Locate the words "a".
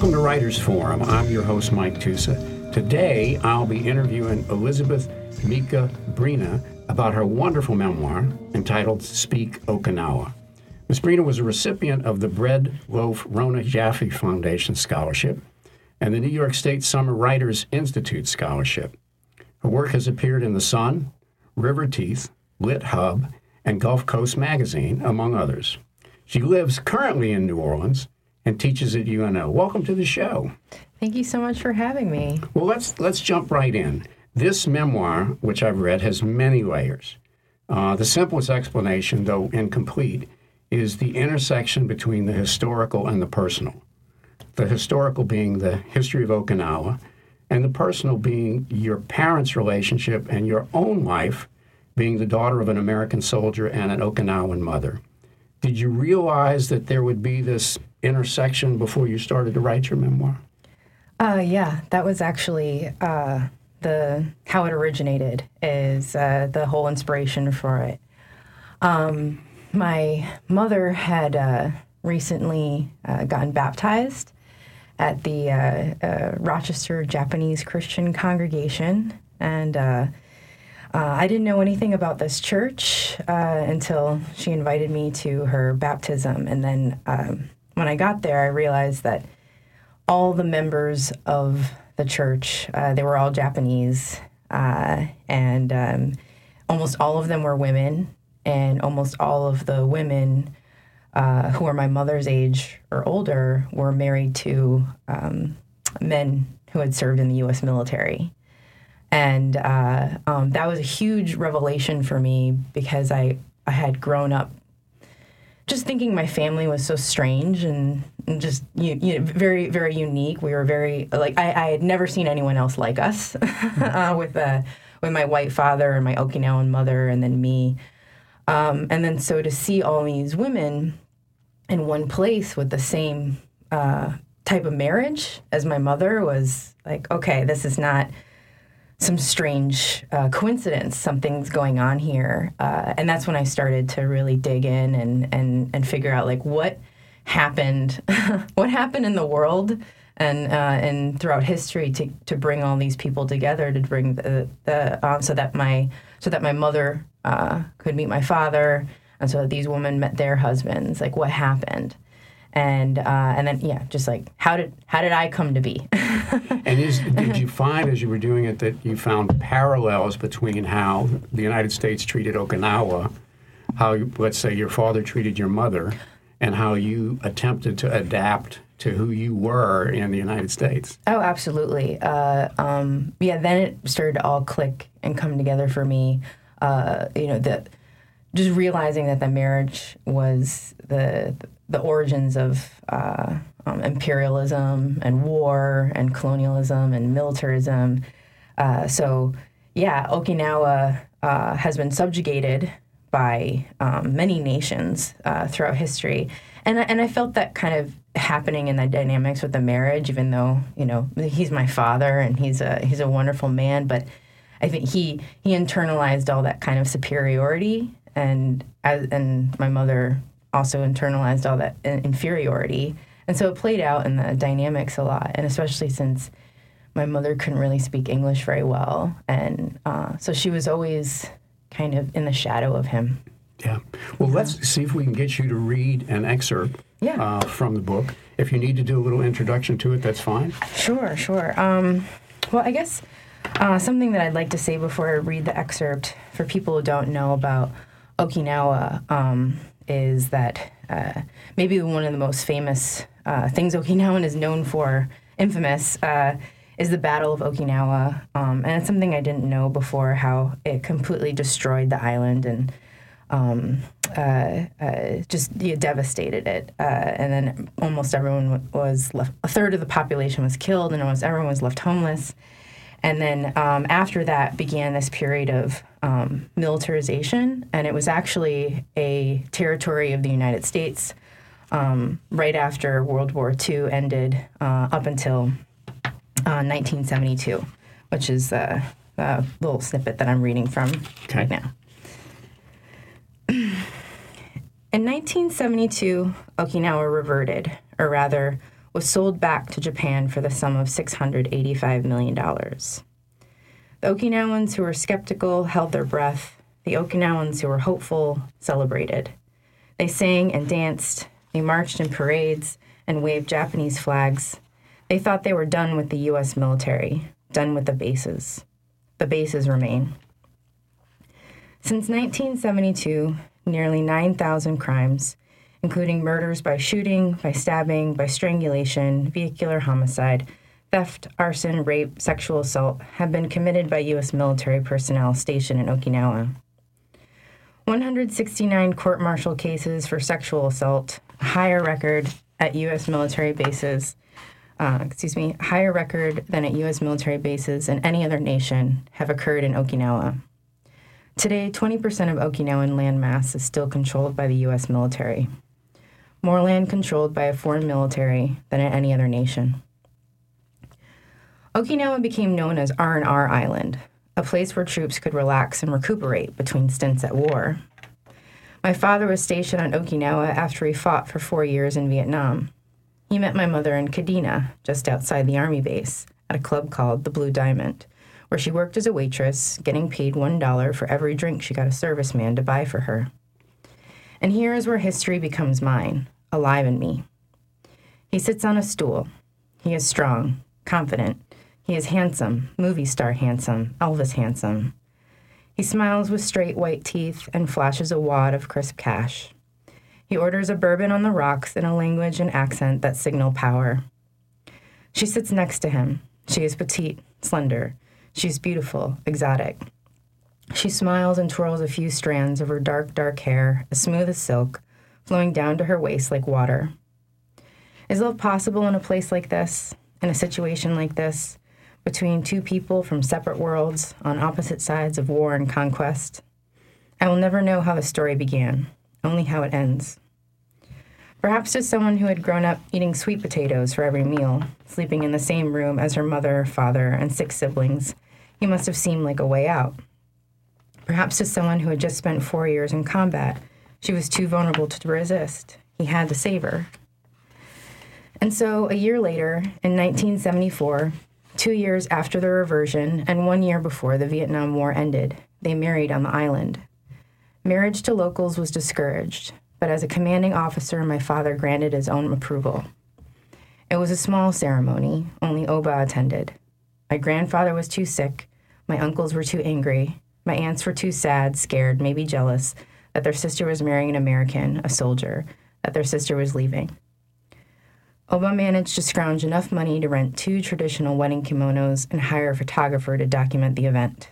11.38-11.44, 110.78-110.82, 212.60-212.84, 213.00-213.08, 224.98-225.04, 238.98-239.02, 269.44-269.48, 278.96-279.44, 288.52-288.82, 357.44-357.54, 364.36-364.42, 376.56-376.60, 379.06-379.12, 381.86-381.90, 388.76-388.82, 398.12-398.20, 400.70-400.76, 401.84-401.96, 411.80-411.88, 418.94-419.00, 420.30-420.34, 439.40-439.46, 448.88-448.94, 460.04-460.06, 464.12-464.16, 474.84-474.88, 482.50-482.56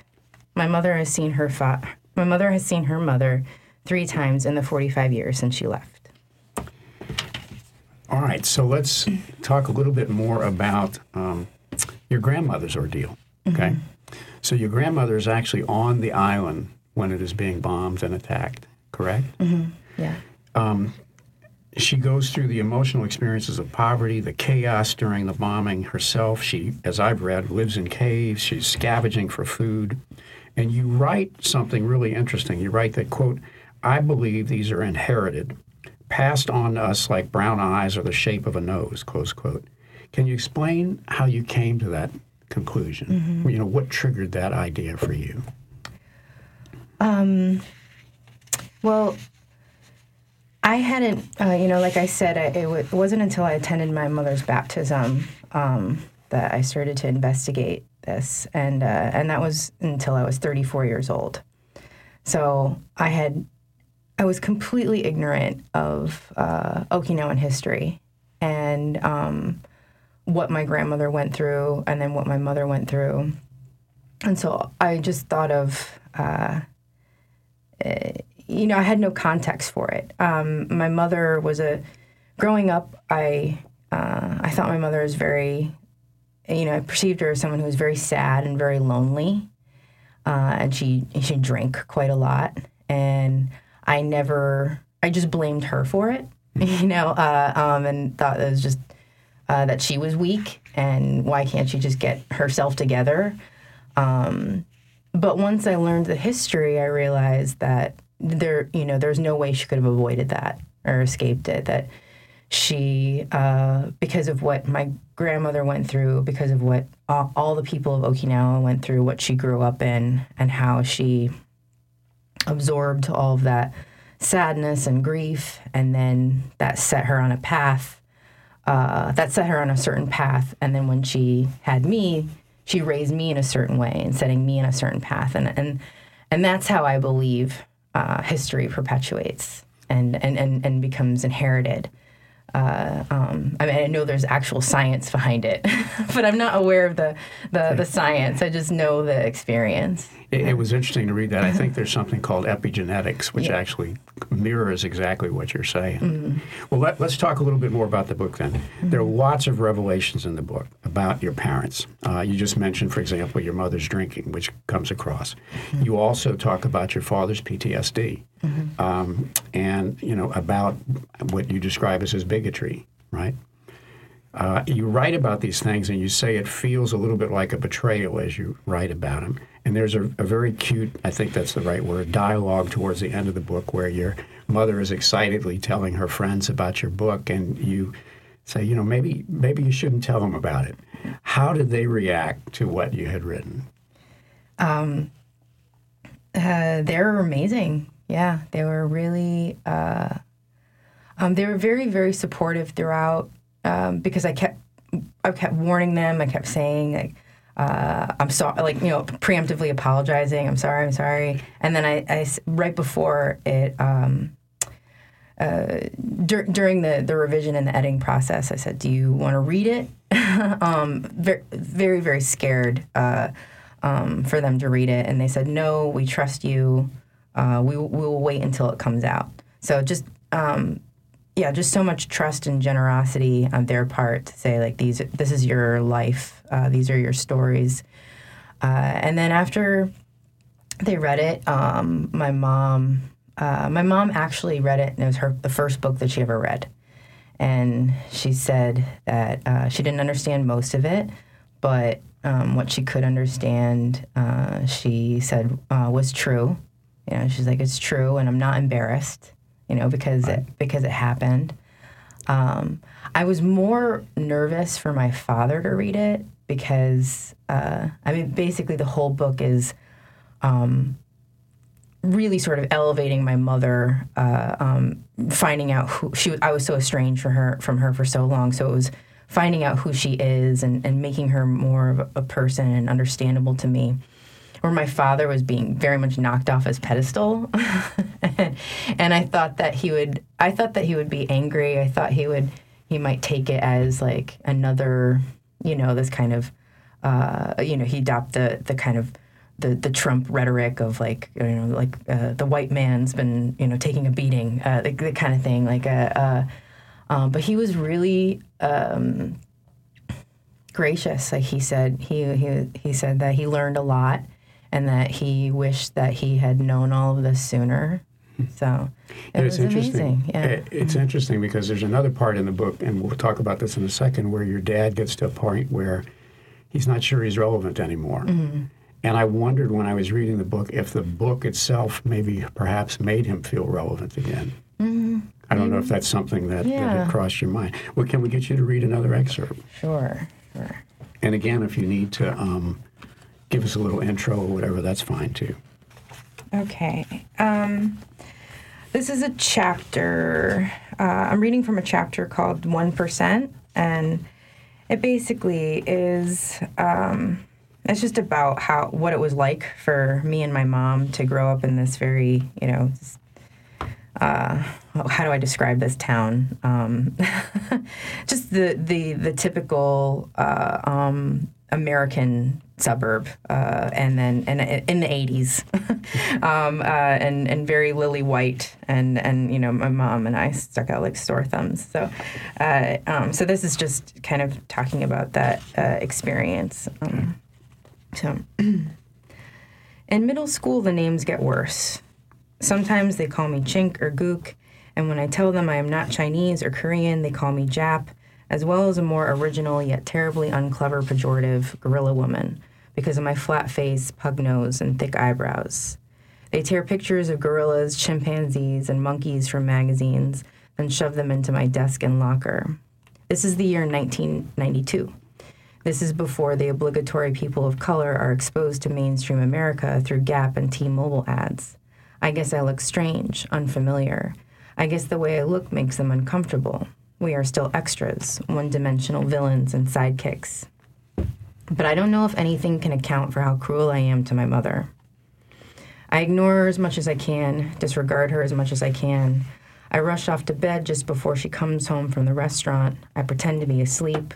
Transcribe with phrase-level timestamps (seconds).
[0.55, 1.83] My mother has seen her fa-
[2.15, 3.45] my mother has seen her mother
[3.85, 6.11] three times in the 45 years since she left.
[8.11, 9.07] All right, so let's
[9.43, 11.47] talk a little bit more about um,
[12.09, 13.19] your grandmother's ordeal.
[13.49, 13.77] Okay,
[14.43, 18.67] so your grandmother is actually on the island when it is being bombed and attacked.
[18.93, 19.25] Correct?
[19.39, 19.71] Mm-hmm.
[19.97, 20.17] Yeah.
[20.55, 20.95] Um,
[21.77, 26.43] she goes through the emotional experiences of poverty, the chaos during the bombing herself.
[26.43, 28.41] She, as I've read, lives in caves.
[28.41, 30.01] She's scavenging for food.
[30.57, 32.59] And you write something really interesting.
[32.59, 33.39] You write that, quote,
[33.83, 35.57] I believe these are inherited,
[36.09, 39.65] passed on to us like brown eyes or the shape of a nose, close quote.
[40.13, 42.11] Can you explain how you came to that
[42.49, 43.45] conclusion?
[43.49, 45.43] You know, what triggered that idea for you?
[47.01, 47.61] Um,
[48.83, 49.17] Well,
[50.63, 53.53] I hadn't, uh, you know, like I said, I, it, w- it wasn't until I
[53.53, 55.99] attended my mother's baptism um,
[56.31, 60.85] that I started to investigate this, and uh, and that was until I was 34
[60.87, 61.43] years old.
[62.25, 63.47] So I had,
[64.19, 68.01] I was completely ignorant of uh, Okinawan history
[68.41, 69.63] and um,
[70.29, 73.33] what my grandmother went through, and then what my mother went through,
[74.23, 75.99] and so I just thought of
[78.49, 80.13] you know, I had no context for it.
[80.19, 81.83] Um, my mother was a,
[82.39, 83.59] growing up, I,
[83.93, 85.75] uh, I thought my mother was very,
[86.49, 89.49] you know, I perceived her as someone who was very sad and very lonely.
[90.27, 92.59] Uh, and she, she drank quite a lot.
[92.89, 93.51] And
[93.85, 98.51] I never, I just blamed her for it, you know, uh, um, and thought it
[98.51, 98.79] was just
[99.49, 103.37] uh, that she was weak and why can't she just get herself together?
[103.97, 104.65] Um,
[105.13, 109.53] but once I learned the history, I realized that there, you know, there's no way
[109.53, 111.65] she could have avoided that or escaped it.
[111.65, 111.89] That
[112.51, 117.63] she, uh, because of what my grandmother went through, because of what all, all the
[117.63, 121.31] people of Okinawa went through, what she grew up in, and how she
[122.47, 123.75] absorbed all of that
[124.19, 127.98] sadness and grief, and then that set her on a path.
[128.69, 132.29] Uh, that set her on a certain path, and then when she had me,
[132.67, 135.59] she raised me in a certain way and setting me in a certain path, and
[135.59, 135.81] and
[136.31, 137.63] and that's how I believe
[137.95, 141.89] uh, history perpetuates and, and and and becomes inherited.
[142.53, 145.63] Uh, um, I mean, I know there's actual science behind it,
[146.15, 147.15] but I'm not aware of the,
[147.53, 148.43] the, the science.
[148.43, 150.11] I just know the experience.
[150.31, 151.43] It, it, was interesting to read that.
[151.43, 153.57] I think there's something called epigenetics, which yeah.
[153.57, 153.97] actually
[154.31, 156.01] mirrors exactly what you're saying.
[156.01, 156.39] Mm-hmm.
[156.71, 158.53] Well, let, us talk a little bit more about the book then.
[158.53, 158.91] Mm-hmm.
[158.91, 161.87] There are lots of revelations in the book about your parents.
[162.07, 165.35] Uh, you just mentioned, for example, your mother's drinking, which comes across.
[165.35, 165.85] Mm-hmm.
[165.85, 168.23] You also talk about your father's PTSD.
[168.43, 168.81] Mm-hmm.
[168.81, 170.77] Um, and you know about
[171.31, 173.35] what you describe as his bigotry, right?
[174.39, 177.53] Uh, you write about these things and you say it feels a little bit like
[177.53, 179.41] a betrayal as you write about them.
[179.65, 183.11] And there's a, a, very cute, I think that's the right word, dialogue towards the
[183.11, 184.15] end of the book where your
[184.47, 187.93] mother is excitedly telling her friends about your book, and you
[188.45, 190.77] say, you know, maybe maybe you shouldn't tell them about it.
[191.23, 193.67] How did they react to what you had written?
[194.59, 195.11] Um,
[196.35, 197.91] uh, they're amazing.
[198.09, 199.59] Yeah, they were really.
[199.67, 200.19] Uh,
[201.21, 203.29] um, they were very, very supportive throughout
[203.65, 204.59] um, because I kept,
[205.25, 206.21] I kept warning them.
[206.21, 207.15] I kept saying like,
[207.57, 210.47] uh, I'm sorry, like you know, preemptively apologizing.
[210.47, 211.43] I'm sorry, I'm sorry.
[211.61, 214.37] And then I, I right before it, um,
[215.39, 215.81] uh,
[216.27, 219.41] dur- during the the revision and the editing process, I said, "Do you want to
[219.41, 219.89] read it?"
[220.63, 223.29] um, very, very, very scared uh,
[223.83, 226.91] um, for them to read it, and they said, "No, we trust you."
[227.39, 229.31] uh, we, we will wait until it comes out.
[229.61, 230.81] So just um,
[231.39, 235.31] yeah, just so much trust and generosity on their part to say like these this
[235.31, 237.85] is your life, uh, these are your stories,
[238.61, 239.89] uh, and then after
[240.85, 243.03] they read it, um, my mom
[243.37, 246.21] uh, my mom actually read it and it was her the first book that she
[246.23, 246.69] ever read,
[247.39, 251.09] and she said that uh, she didn't understand most of it,
[251.61, 256.59] but um, what she could understand, uh, she said was true.
[257.09, 259.33] You know, she's like, it's true, and I'm not embarrassed,
[259.69, 260.39] you know, because right.
[260.39, 261.55] it because it happened.
[262.27, 262.81] Um,
[263.15, 268.77] I was more nervous for my father to read it because uh, I mean, basically,
[268.77, 269.75] the whole book is
[270.43, 270.99] um,
[272.03, 276.31] really sort of elevating my mother, uh, um, finding out who she.
[276.31, 278.91] Was I was so estranged from her from her for so long, so it was
[279.29, 283.55] finding out who she is and, and making her more of a person and understandable
[283.55, 283.95] to me
[284.61, 287.51] where my father was being very much knocked off his pedestal.
[288.99, 291.79] And i thought that he would i thought that he would be angry.
[291.79, 292.51] I thought he would
[292.89, 295.21] he might take it as like another
[295.63, 296.53] you know this kind of
[297.03, 299.13] uh, you know he adopt the the kind of
[299.59, 303.67] the, the Trump rhetoric of like you know like uh, the white man's been you
[303.67, 306.45] know taking a beating uh, the, the kind of thing like uh, uh
[307.11, 309.41] um, but he was really um,
[310.73, 311.99] gracious like he said.
[312.01, 314.21] He, he he said that he learned a lot
[314.73, 318.03] and that he wished that he had known all of this sooner.
[318.55, 318.89] So
[319.35, 320.25] it was amazing.
[320.29, 320.61] Yeah.
[320.71, 321.03] It's mm-hmm.
[321.03, 323.89] interesting because there's another part in the book, and we'll talk about this in a
[323.89, 326.05] second, where your dad gets to a point where
[326.69, 328.25] he's not sure he's relevant anymore.
[328.25, 328.65] Mm-hmm.
[329.03, 333.01] And I wondered when I was reading the book if the book itself maybe perhaps
[333.01, 334.53] made him feel relevant again.
[334.81, 335.19] Mm-hmm.
[335.51, 336.81] I don't know if that's something that, yeah.
[336.81, 337.75] that had crossed your mind.
[337.95, 339.59] Well, can we get you to read another excerpt?
[339.81, 340.85] Sure, sure.
[341.23, 342.83] And again, if you need to um,
[343.49, 345.55] give us a little intro or whatever, that's fine too.
[346.55, 347.27] Okay.
[347.39, 347.99] Um,
[348.93, 350.73] this is a chapter.
[350.99, 354.25] Uh, I'm reading from a chapter called 1%, and
[354.89, 356.59] it basically is.
[356.79, 357.45] Um,
[357.85, 361.51] it's just about how what it was like for me and my mom to grow
[361.51, 362.93] up in this very, you know,
[364.21, 364.63] uh,
[365.09, 366.59] how do I describe this town?
[366.63, 367.17] Um,
[368.27, 375.07] just the the the typical uh, um, American suburb, uh, and then and in the
[375.07, 375.63] '80s,
[376.43, 380.53] um, uh, and and very lily white, and and you know my mom and I
[380.53, 381.87] stuck out like sore thumbs.
[381.87, 382.11] So,
[382.61, 386.89] uh, um, so this is just kind of talking about that uh, experience.
[387.03, 387.41] Um,
[388.15, 388.87] so, in
[390.09, 392.03] middle school, the names get worse.
[392.61, 394.55] Sometimes they call me Chink or Gook,
[394.97, 398.09] and when I tell them I am not Chinese or Korean, they call me Jap
[398.51, 402.61] as well as a more original yet terribly unclever pejorative gorilla woman
[402.99, 405.99] because of my flat face, pug nose, and thick eyebrows.
[406.51, 410.43] They tear pictures of gorillas, chimpanzees, and monkeys from magazines,
[410.77, 412.77] and shove them into my desk and locker.
[413.29, 415.15] This is the year 1992.
[415.85, 420.57] This is before the obligatory people of color are exposed to mainstream America through Gap
[420.57, 421.77] and T Mobile ads.
[422.21, 424.35] I guess I look strange, unfamiliar.
[424.77, 426.89] I guess the way I look makes them uncomfortable.
[427.21, 430.67] We are still extras, one dimensional villains and sidekicks.
[431.71, 434.47] But I don't know if anything can account for how cruel I am to my
[434.47, 434.89] mother.
[436.11, 439.45] I ignore her as much as I can, disregard her as much as I can.
[439.91, 442.97] I rush off to bed just before she comes home from the restaurant.
[443.15, 444.35] I pretend to be asleep.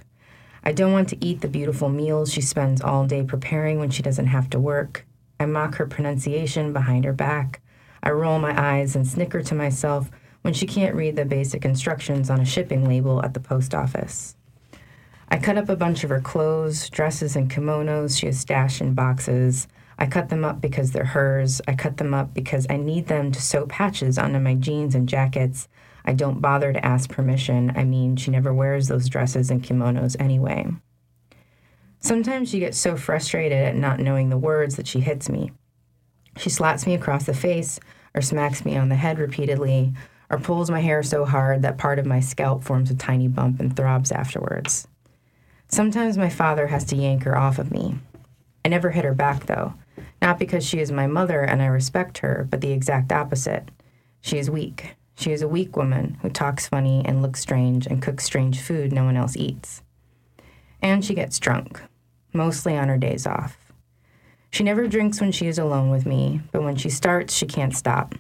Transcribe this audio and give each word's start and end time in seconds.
I 0.65 0.73
don't 0.73 0.93
want 0.93 1.09
to 1.09 1.25
eat 1.25 1.41
the 1.41 1.49
beautiful 1.49 1.89
meals 1.89 2.33
she 2.33 2.41
spends 2.41 2.83
all 2.83 3.07
day 3.07 3.23
preparing 3.23 3.79
when 3.79 3.91
she 3.91 4.03
doesn't 4.03 4.27
have 4.27 4.51
to 4.51 4.61
work. 4.61 5.07
I 5.41 5.47
mock 5.47 5.77
her 5.77 5.87
pronunciation 5.87 6.73
behind 6.73 7.05
her 7.05 7.13
back. 7.13 7.61
I 8.03 8.11
roll 8.11 8.39
my 8.39 8.55
eyes 8.61 8.95
and 8.95 9.07
snicker 9.07 9.43
to 9.43 9.55
myself 9.55 10.11
when 10.43 10.55
she 10.55 10.67
can't 10.67 10.95
read 10.95 11.17
the 11.17 11.25
basic 11.25 11.65
instructions 11.65 12.31
on 12.31 12.41
a 12.41 12.45
shipping 12.45 12.87
label 12.87 13.25
at 13.25 13.35
the 13.35 13.41
post 13.41 13.75
office. 13.75 14.37
I 15.33 15.39
cut 15.39 15.57
up 15.57 15.71
a 15.71 15.77
bunch 15.77 16.05
of 16.05 16.11
her 16.11 16.21
clothes, 16.21 16.91
dresses, 16.91 17.37
and 17.37 17.51
kimonos 17.51 18.19
she 18.19 18.27
has 18.27 18.39
stashed 18.39 18.83
in 18.83 18.93
boxes. 18.93 19.67
I 19.99 20.05
cut 20.05 20.29
them 20.29 20.45
up 20.45 20.61
because 20.61 20.93
they're 20.93 21.07
hers. 21.07 21.59
I 21.67 21.73
cut 21.73 21.97
them 21.97 22.13
up 22.13 22.35
because 22.35 22.67
I 22.69 22.77
need 22.77 23.07
them 23.07 23.33
to 23.33 23.41
sew 23.41 23.65
patches 23.65 24.19
onto 24.19 24.39
my 24.41 24.55
jeans 24.55 24.95
and 24.95 25.09
jackets. 25.09 25.69
I 26.05 26.13
don't 26.13 26.43
bother 26.43 26.75
to 26.75 26.85
ask 26.85 27.09
permission. 27.09 27.73
I 27.75 27.85
mean, 27.85 28.17
she 28.17 28.31
never 28.31 28.53
wears 28.53 28.89
those 28.89 29.09
dresses 29.09 29.51
and 29.51 29.65
kimonos 29.65 30.17
anyway. 30.21 30.67
Sometimes 31.99 32.51
she 32.51 32.59
gets 32.59 32.77
so 32.77 32.99
frustrated 32.99 33.57
at 33.57 33.75
not 33.75 34.01
knowing 34.01 34.29
the 34.29 34.37
words 34.37 34.77
that 34.77 34.87
she 34.87 35.01
hits 35.01 35.31
me. 35.31 35.51
She 36.37 36.51
slaps 36.51 36.87
me 36.87 36.93
across 36.93 37.25
the 37.25 37.33
face 37.33 37.81
or 38.15 38.21
smacks 38.21 38.67
me 38.67 38.77
on 38.77 38.91
the 38.91 38.97
head 38.97 39.19
repeatedly 39.19 39.95
or 40.29 40.39
pulls 40.39 40.71
my 40.71 40.81
hair 40.81 41.03
so 41.03 41.25
hard 41.25 41.63
that 41.63 41.79
part 41.79 41.99
of 41.99 42.05
my 42.05 42.21
scalp 42.21 42.65
forms 42.65 42.91
a 42.91 42.95
tiny 42.95 43.29
bump 43.29 43.61
and 43.61 43.75
throbs 43.75 44.13
afterwards. 44.13 44.87
Sometimes 45.73 46.19
my 46.19 46.29
father 46.29 46.67
has 46.67 46.85
to 46.85 46.97
yank 46.97 47.23
her 47.23 47.35
off 47.35 47.59
of 47.59 47.71
me. 47.71 47.95
I 48.63 48.69
never 48.69 48.91
hit 48.91 49.07
her 49.07 49.15
back, 49.15 49.47
though, 49.47 49.73
not 50.21 50.39
because 50.39 50.67
she 50.67 50.81
is 50.81 50.93
my 50.93 51.07
mother 51.07 51.41
and 51.41 51.63
I 51.63 51.67
respect 51.67 52.19
her, 52.19 52.47
but 52.51 52.61
the 52.61 52.73
exact 52.73 53.11
opposite. 53.11 53.71
She 54.21 54.37
is 54.37 54.51
weak. 54.51 54.97
She 55.15 55.33
is 55.33 55.41
a 55.41 55.49
weak 55.49 55.75
woman 55.75 56.19
who 56.21 56.29
talks 56.29 56.69
funny 56.69 57.03
and 57.07 57.23
looks 57.23 57.41
strange 57.41 57.87
and 57.87 58.03
cooks 58.03 58.25
strange 58.25 58.61
food 58.61 58.93
no 58.93 59.05
one 59.05 59.17
else 59.17 59.35
eats. 59.35 59.83
And 60.83 61.03
she 61.03 61.15
gets 61.15 61.39
drunk, 61.39 61.81
mostly 62.35 62.77
on 62.77 62.89
her 62.89 62.99
days 62.99 63.27
off. 63.27 63.57
She 64.51 64.65
never 64.65 64.87
drinks 64.87 65.23
when 65.23 65.33
she 65.33 65.47
is 65.47 65.59
alone 65.59 65.89
with 65.89 66.05
me, 66.05 66.43
but 66.53 66.63
when 66.63 66.77
she 66.77 66.91
starts, 66.91 67.35
she 67.35 67.47
can't 67.47 67.75
stop. 67.75 68.15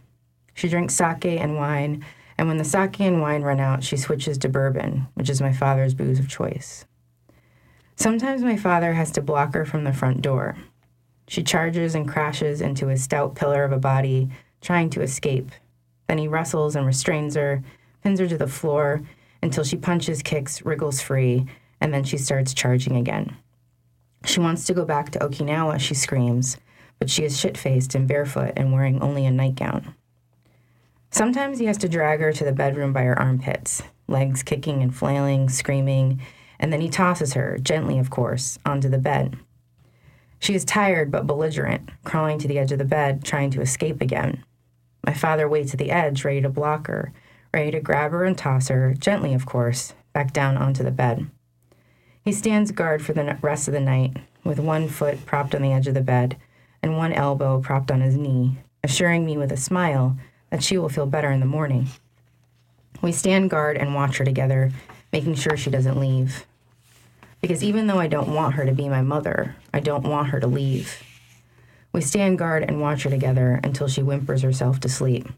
She 0.54 0.70
drinks 0.70 0.94
sake 0.94 1.26
and 1.26 1.56
wine, 1.56 2.02
and 2.38 2.48
when 2.48 2.56
the 2.56 2.64
sake 2.64 2.98
and 3.00 3.20
wine 3.20 3.42
run 3.42 3.60
out, 3.60 3.84
she 3.84 3.98
switches 3.98 4.38
to 4.38 4.48
bourbon, 4.48 5.08
which 5.12 5.28
is 5.28 5.42
my 5.42 5.52
father's 5.52 5.92
booze 5.92 6.18
of 6.18 6.30
choice. 6.30 6.86
Sometimes 7.96 8.42
my 8.42 8.56
father 8.56 8.94
has 8.94 9.10
to 9.12 9.20
block 9.20 9.54
her 9.54 9.64
from 9.64 9.84
the 9.84 9.92
front 9.92 10.22
door. 10.22 10.56
She 11.28 11.42
charges 11.42 11.94
and 11.94 12.08
crashes 12.08 12.60
into 12.60 12.88
a 12.88 12.96
stout 12.96 13.34
pillar 13.34 13.64
of 13.64 13.72
a 13.72 13.78
body, 13.78 14.30
trying 14.60 14.90
to 14.90 15.02
escape. 15.02 15.50
Then 16.08 16.18
he 16.18 16.28
wrestles 16.28 16.76
and 16.76 16.86
restrains 16.86 17.36
her, 17.36 17.62
pins 18.02 18.20
her 18.20 18.26
to 18.28 18.38
the 18.38 18.46
floor 18.46 19.02
until 19.42 19.64
she 19.64 19.76
punches, 19.76 20.22
kicks, 20.22 20.64
wriggles 20.64 21.00
free, 21.00 21.46
and 21.80 21.92
then 21.92 22.04
she 22.04 22.18
starts 22.18 22.54
charging 22.54 22.96
again. 22.96 23.36
She 24.24 24.40
wants 24.40 24.64
to 24.66 24.74
go 24.74 24.84
back 24.84 25.10
to 25.10 25.18
Okinawa, 25.18 25.80
she 25.80 25.94
screams, 25.94 26.56
but 26.98 27.10
she 27.10 27.24
is 27.24 27.38
shit 27.38 27.58
faced 27.58 27.94
and 27.94 28.06
barefoot 28.06 28.52
and 28.56 28.72
wearing 28.72 29.02
only 29.02 29.26
a 29.26 29.30
nightgown. 29.30 29.94
Sometimes 31.10 31.58
he 31.58 31.66
has 31.66 31.76
to 31.78 31.88
drag 31.88 32.20
her 32.20 32.32
to 32.32 32.44
the 32.44 32.52
bedroom 32.52 32.92
by 32.92 33.02
her 33.02 33.18
armpits, 33.18 33.82
legs 34.06 34.42
kicking 34.42 34.82
and 34.82 34.94
flailing, 34.94 35.48
screaming, 35.48 36.22
and 36.62 36.72
then 36.72 36.80
he 36.80 36.88
tosses 36.88 37.34
her, 37.34 37.58
gently 37.58 37.98
of 37.98 38.08
course, 38.08 38.58
onto 38.64 38.88
the 38.88 38.96
bed. 38.96 39.36
She 40.38 40.54
is 40.54 40.64
tired 40.64 41.10
but 41.10 41.26
belligerent, 41.26 41.90
crawling 42.04 42.38
to 42.38 42.48
the 42.48 42.58
edge 42.58 42.72
of 42.72 42.78
the 42.78 42.84
bed, 42.86 43.22
trying 43.22 43.50
to 43.50 43.60
escape 43.60 44.00
again. 44.00 44.42
My 45.04 45.12
father 45.12 45.46
waits 45.46 45.74
at 45.74 45.78
the 45.78 45.90
edge, 45.90 46.24
ready 46.24 46.40
to 46.40 46.48
block 46.48 46.86
her, 46.86 47.12
ready 47.52 47.72
to 47.72 47.80
grab 47.80 48.12
her 48.12 48.24
and 48.24 48.38
toss 48.38 48.68
her, 48.68 48.94
gently 48.94 49.34
of 49.34 49.44
course, 49.44 49.92
back 50.14 50.32
down 50.32 50.56
onto 50.56 50.82
the 50.82 50.90
bed. 50.90 51.28
He 52.24 52.32
stands 52.32 52.70
guard 52.70 53.04
for 53.04 53.12
the 53.12 53.36
rest 53.42 53.68
of 53.68 53.74
the 53.74 53.80
night, 53.80 54.16
with 54.44 54.58
one 54.58 54.88
foot 54.88 55.26
propped 55.26 55.54
on 55.54 55.62
the 55.62 55.72
edge 55.72 55.88
of 55.88 55.94
the 55.94 56.00
bed 56.00 56.36
and 56.82 56.96
one 56.96 57.12
elbow 57.12 57.60
propped 57.60 57.90
on 57.90 58.00
his 58.00 58.16
knee, 58.16 58.58
assuring 58.82 59.24
me 59.24 59.36
with 59.36 59.52
a 59.52 59.56
smile 59.56 60.16
that 60.50 60.62
she 60.62 60.76
will 60.76 60.88
feel 60.88 61.06
better 61.06 61.30
in 61.30 61.40
the 61.40 61.46
morning. 61.46 61.86
We 63.00 63.12
stand 63.12 63.50
guard 63.50 63.76
and 63.76 63.94
watch 63.94 64.18
her 64.18 64.24
together, 64.24 64.72
making 65.12 65.36
sure 65.36 65.56
she 65.56 65.70
doesn't 65.70 65.98
leave. 65.98 66.46
Because 67.42 67.62
even 67.62 67.88
though 67.88 67.98
I 67.98 68.06
don't 68.06 68.32
want 68.32 68.54
her 68.54 68.64
to 68.64 68.72
be 68.72 68.88
my 68.88 69.02
mother, 69.02 69.56
I 69.74 69.80
don't 69.80 70.08
want 70.08 70.28
her 70.28 70.40
to 70.40 70.46
leave. 70.46 71.02
We 71.92 72.00
stand 72.00 72.38
guard 72.38 72.62
and 72.62 72.80
watch 72.80 73.02
her 73.02 73.10
together 73.10 73.60
until 73.62 73.88
she 73.88 74.00
whimpers 74.00 74.42
herself 74.42 74.80
to 74.80 74.88
sleep. 74.88 75.28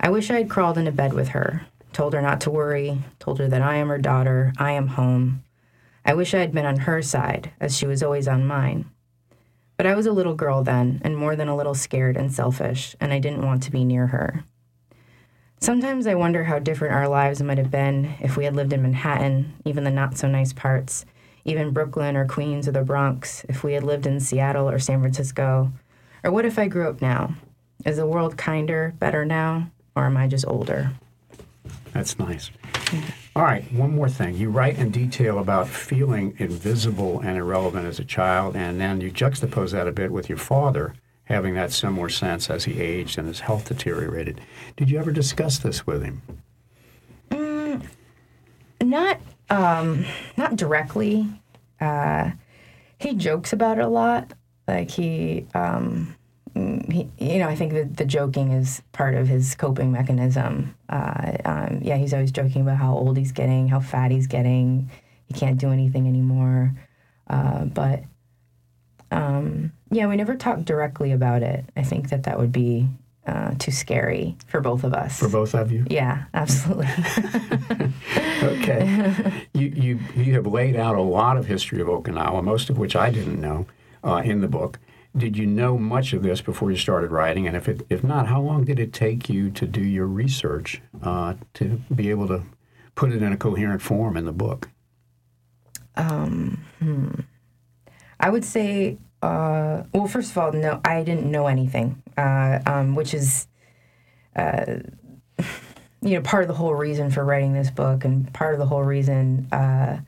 I 0.00 0.08
wish 0.08 0.30
I 0.30 0.38
had 0.38 0.50
crawled 0.50 0.78
into 0.78 0.90
bed 0.90 1.12
with 1.12 1.28
her, 1.28 1.66
told 1.92 2.14
her 2.14 2.22
not 2.22 2.40
to 2.40 2.50
worry, 2.50 2.98
told 3.20 3.38
her 3.38 3.48
that 3.48 3.62
I 3.62 3.76
am 3.76 3.88
her 3.88 3.98
daughter, 3.98 4.52
I 4.56 4.72
am 4.72 4.88
home. 4.88 5.44
I 6.04 6.14
wish 6.14 6.34
I 6.34 6.40
had 6.40 6.52
been 6.52 6.66
on 6.66 6.78
her 6.78 7.02
side, 7.02 7.52
as 7.60 7.76
she 7.76 7.86
was 7.86 8.02
always 8.02 8.26
on 8.26 8.46
mine. 8.46 8.86
But 9.76 9.86
I 9.86 9.94
was 9.94 10.06
a 10.06 10.12
little 10.12 10.34
girl 10.34 10.64
then, 10.64 11.00
and 11.04 11.16
more 11.16 11.36
than 11.36 11.48
a 11.48 11.56
little 11.56 11.74
scared 11.74 12.16
and 12.16 12.32
selfish, 12.32 12.96
and 12.98 13.12
I 13.12 13.18
didn't 13.18 13.44
want 13.44 13.62
to 13.64 13.70
be 13.70 13.84
near 13.84 14.08
her. 14.08 14.44
Sometimes 15.62 16.08
I 16.08 16.16
wonder 16.16 16.42
how 16.42 16.58
different 16.58 16.92
our 16.92 17.06
lives 17.06 17.40
might 17.40 17.58
have 17.58 17.70
been 17.70 18.16
if 18.18 18.36
we 18.36 18.46
had 18.46 18.56
lived 18.56 18.72
in 18.72 18.82
Manhattan, 18.82 19.54
even 19.64 19.84
the 19.84 19.92
not 19.92 20.18
so 20.18 20.26
nice 20.26 20.52
parts, 20.52 21.06
even 21.44 21.70
Brooklyn 21.70 22.16
or 22.16 22.26
Queens 22.26 22.66
or 22.66 22.72
the 22.72 22.82
Bronx, 22.82 23.46
if 23.48 23.62
we 23.62 23.74
had 23.74 23.84
lived 23.84 24.04
in 24.04 24.18
Seattle 24.18 24.68
or 24.68 24.80
San 24.80 25.00
Francisco. 25.00 25.70
Or 26.24 26.32
what 26.32 26.44
if 26.44 26.58
I 26.58 26.66
grew 26.66 26.88
up 26.88 27.00
now? 27.00 27.36
Is 27.86 27.98
the 27.98 28.08
world 28.08 28.36
kinder, 28.36 28.92
better 28.98 29.24
now, 29.24 29.70
or 29.94 30.06
am 30.06 30.16
I 30.16 30.26
just 30.26 30.48
older? 30.48 30.90
That's 31.92 32.18
nice. 32.18 32.50
All 33.36 33.44
right, 33.44 33.72
one 33.72 33.94
more 33.94 34.08
thing. 34.08 34.34
You 34.34 34.50
write 34.50 34.78
in 34.78 34.90
detail 34.90 35.38
about 35.38 35.68
feeling 35.68 36.34
invisible 36.38 37.20
and 37.20 37.38
irrelevant 37.38 37.86
as 37.86 38.00
a 38.00 38.04
child, 38.04 38.56
and 38.56 38.80
then 38.80 39.00
you 39.00 39.12
juxtapose 39.12 39.70
that 39.70 39.86
a 39.86 39.92
bit 39.92 40.10
with 40.10 40.28
your 40.28 40.38
father 40.38 40.96
having 41.24 41.54
that 41.54 41.72
similar 41.72 42.08
sense 42.08 42.50
as 42.50 42.64
he 42.64 42.80
aged 42.80 43.18
and 43.18 43.28
his 43.28 43.40
health 43.40 43.68
deteriorated. 43.68 44.40
Did 44.76 44.90
you 44.90 44.98
ever 44.98 45.12
discuss 45.12 45.58
this 45.58 45.86
with 45.86 46.02
him? 46.02 46.22
Mm, 47.30 47.86
not, 48.82 49.20
um, 49.48 50.04
not 50.36 50.56
directly. 50.56 51.26
Uh, 51.80 52.30
he 52.98 53.14
jokes 53.14 53.52
about 53.52 53.78
it 53.78 53.84
a 53.84 53.88
lot. 53.88 54.32
Like 54.68 54.90
he, 54.90 55.46
um, 55.54 56.14
he, 56.54 57.08
you 57.18 57.38
know, 57.38 57.48
I 57.48 57.56
think 57.56 57.72
that 57.72 57.96
the 57.96 58.04
joking 58.04 58.52
is 58.52 58.82
part 58.92 59.14
of 59.14 59.26
his 59.28 59.54
coping 59.54 59.92
mechanism. 59.92 60.74
Uh, 60.88 61.32
um, 61.44 61.80
yeah, 61.82 61.96
he's 61.96 62.12
always 62.12 62.32
joking 62.32 62.62
about 62.62 62.76
how 62.76 62.94
old 62.94 63.16
he's 63.16 63.32
getting, 63.32 63.68
how 63.68 63.80
fat 63.80 64.10
he's 64.10 64.26
getting. 64.26 64.90
He 65.26 65.34
can't 65.34 65.58
do 65.58 65.70
anything 65.70 66.06
anymore. 66.06 66.74
Uh, 67.28 67.64
but 67.64 68.04
um, 69.12 69.72
yeah, 69.90 70.06
we 70.06 70.16
never 70.16 70.34
talked 70.34 70.64
directly 70.64 71.12
about 71.12 71.42
it. 71.42 71.64
I 71.76 71.82
think 71.82 72.08
that 72.08 72.24
that 72.24 72.38
would 72.38 72.52
be 72.52 72.88
uh, 73.26 73.54
too 73.58 73.70
scary 73.70 74.36
for 74.46 74.60
both 74.60 74.84
of 74.84 74.94
us. 74.94 75.18
For 75.18 75.28
both 75.28 75.54
of 75.54 75.70
you? 75.70 75.86
Yeah, 75.88 76.24
absolutely. 76.34 76.88
okay. 78.42 79.46
You, 79.54 79.66
you, 79.68 79.98
you 80.16 80.34
have 80.34 80.46
laid 80.46 80.76
out 80.76 80.96
a 80.96 81.02
lot 81.02 81.36
of 81.36 81.46
history 81.46 81.80
of 81.80 81.88
Okinawa, 81.88 82.42
most 82.42 82.70
of 82.70 82.78
which 82.78 82.96
I 82.96 83.10
didn't 83.10 83.40
know 83.40 83.66
uh, 84.02 84.22
in 84.24 84.40
the 84.40 84.48
book. 84.48 84.78
Did 85.14 85.36
you 85.36 85.46
know 85.46 85.76
much 85.76 86.14
of 86.14 86.22
this 86.22 86.40
before 86.40 86.70
you 86.70 86.76
started 86.78 87.10
writing? 87.10 87.46
And 87.46 87.54
if, 87.54 87.68
it, 87.68 87.86
if 87.90 88.02
not, 88.02 88.28
how 88.28 88.40
long 88.40 88.64
did 88.64 88.80
it 88.80 88.94
take 88.94 89.28
you 89.28 89.50
to 89.50 89.66
do 89.66 89.82
your 89.82 90.06
research 90.06 90.80
uh, 91.02 91.34
to 91.54 91.82
be 91.94 92.08
able 92.08 92.28
to 92.28 92.42
put 92.94 93.12
it 93.12 93.22
in 93.22 93.30
a 93.32 93.36
coherent 93.36 93.82
form 93.82 94.16
in 94.16 94.24
the 94.24 94.32
book? 94.32 94.70
Um, 95.96 96.64
hmm. 96.78 97.10
I 98.22 98.30
would 98.30 98.44
say, 98.44 98.98
uh, 99.20 99.82
well, 99.92 100.06
first 100.06 100.30
of 100.30 100.38
all, 100.38 100.52
no, 100.52 100.80
I 100.84 101.02
didn't 101.02 101.30
know 101.30 101.48
anything, 101.48 102.02
uh, 102.16 102.60
um, 102.66 102.94
which 102.94 103.12
is, 103.14 103.48
uh, 104.36 104.76
you 106.02 106.14
know, 106.14 106.20
part 106.22 106.42
of 106.42 106.48
the 106.48 106.54
whole 106.54 106.74
reason 106.74 107.10
for 107.10 107.24
writing 107.24 107.52
this 107.52 107.70
book 107.70 108.04
and 108.04 108.32
part 108.32 108.54
of 108.54 108.60
the 108.60 108.66
whole 108.66 108.82
reason 108.84 109.48
uh, 109.52 109.98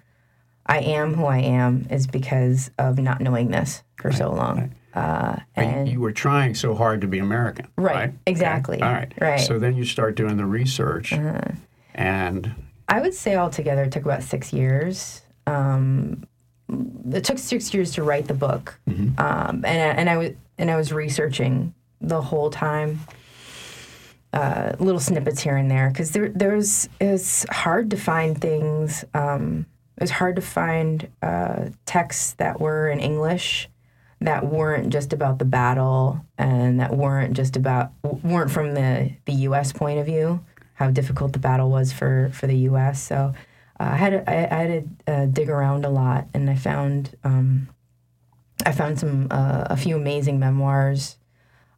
I 0.66 0.78
am 0.78 1.14
who 1.14 1.26
I 1.26 1.38
am 1.38 1.86
is 1.90 2.06
because 2.06 2.70
of 2.78 2.98
not 2.98 3.20
knowing 3.20 3.50
this 3.50 3.82
for 4.00 4.12
so 4.12 4.30
long. 4.30 4.74
Uh, 4.94 5.40
And 5.56 5.88
you 5.88 6.00
were 6.00 6.12
trying 6.12 6.54
so 6.54 6.74
hard 6.74 7.00
to 7.00 7.08
be 7.08 7.18
American. 7.18 7.66
Right, 7.76 7.94
Right. 7.94 8.08
Okay. 8.10 8.18
exactly, 8.26 8.80
All 8.80 8.92
right. 8.92 9.12
right. 9.20 9.34
Uh-huh. 9.34 9.38
So 9.46 9.58
then 9.58 9.74
you 9.76 9.84
start 9.84 10.14
doing 10.14 10.36
the 10.36 10.46
research, 10.46 11.12
and 11.94 12.54
I 12.88 13.00
would 13.00 13.14
say 13.14 13.34
altogether 13.36 13.82
it 13.82 13.92
took 13.92 14.04
about 14.04 14.22
six 14.22 14.52
years. 14.52 15.22
Um, 15.48 16.24
it 17.12 17.24
took 17.24 17.38
six 17.38 17.72
years 17.74 17.92
to 17.92 18.02
write 18.02 18.26
the 18.28 18.34
book, 18.34 18.78
um, 18.86 19.64
and 19.64 19.66
I- 19.66 19.94
and 20.00 20.10
I 20.10 20.16
was 20.16 20.30
and 20.58 20.70
I 20.70 20.76
was 20.76 20.92
researching 20.92 21.74
the 22.00 22.20
whole 22.22 22.50
time. 22.50 23.00
Uh, 24.32 24.72
little 24.80 24.98
snippets 25.00 25.40
here 25.42 25.56
and 25.56 25.70
there 25.70 25.88
because 25.90 26.10
there 26.10 26.28
there's 26.28 26.88
it's 27.00 27.46
hard 27.50 27.90
to 27.90 27.96
find 27.96 28.40
things. 28.40 29.04
Um, 29.14 29.64
it 29.96 30.00
was 30.02 30.10
hard 30.10 30.34
to 30.36 30.42
find 30.42 31.06
uh, 31.22 31.66
texts 31.86 32.32
that 32.34 32.60
were 32.60 32.88
in 32.88 32.98
English 32.98 33.68
that 34.20 34.44
weren't 34.46 34.88
just 34.90 35.12
about 35.12 35.38
the 35.38 35.44
battle 35.44 36.24
and 36.36 36.80
that 36.80 36.96
weren't 36.96 37.34
just 37.34 37.56
about 37.56 37.92
weren't 38.02 38.50
from 38.50 38.74
the 38.74 39.12
the 39.26 39.34
U.S. 39.48 39.72
point 39.72 40.00
of 40.00 40.06
view 40.06 40.40
how 40.74 40.90
difficult 40.90 41.32
the 41.32 41.38
battle 41.38 41.70
was 41.70 41.92
for 41.92 42.28
for 42.32 42.48
the 42.48 42.56
U.S. 42.70 43.00
So 43.00 43.34
I 43.92 43.96
had 43.96 44.10
to, 44.10 44.30
I, 44.30 44.34
I 44.34 44.62
had 44.62 44.88
to 45.06 45.12
uh, 45.12 45.26
dig 45.26 45.48
around 45.50 45.84
a 45.84 45.90
lot 45.90 46.26
and 46.34 46.48
I 46.48 46.54
found 46.54 47.16
um, 47.24 47.68
I 48.66 48.72
found 48.72 48.98
some 48.98 49.28
uh, 49.30 49.64
a 49.66 49.76
few 49.76 49.96
amazing 49.96 50.38
memoirs 50.38 51.16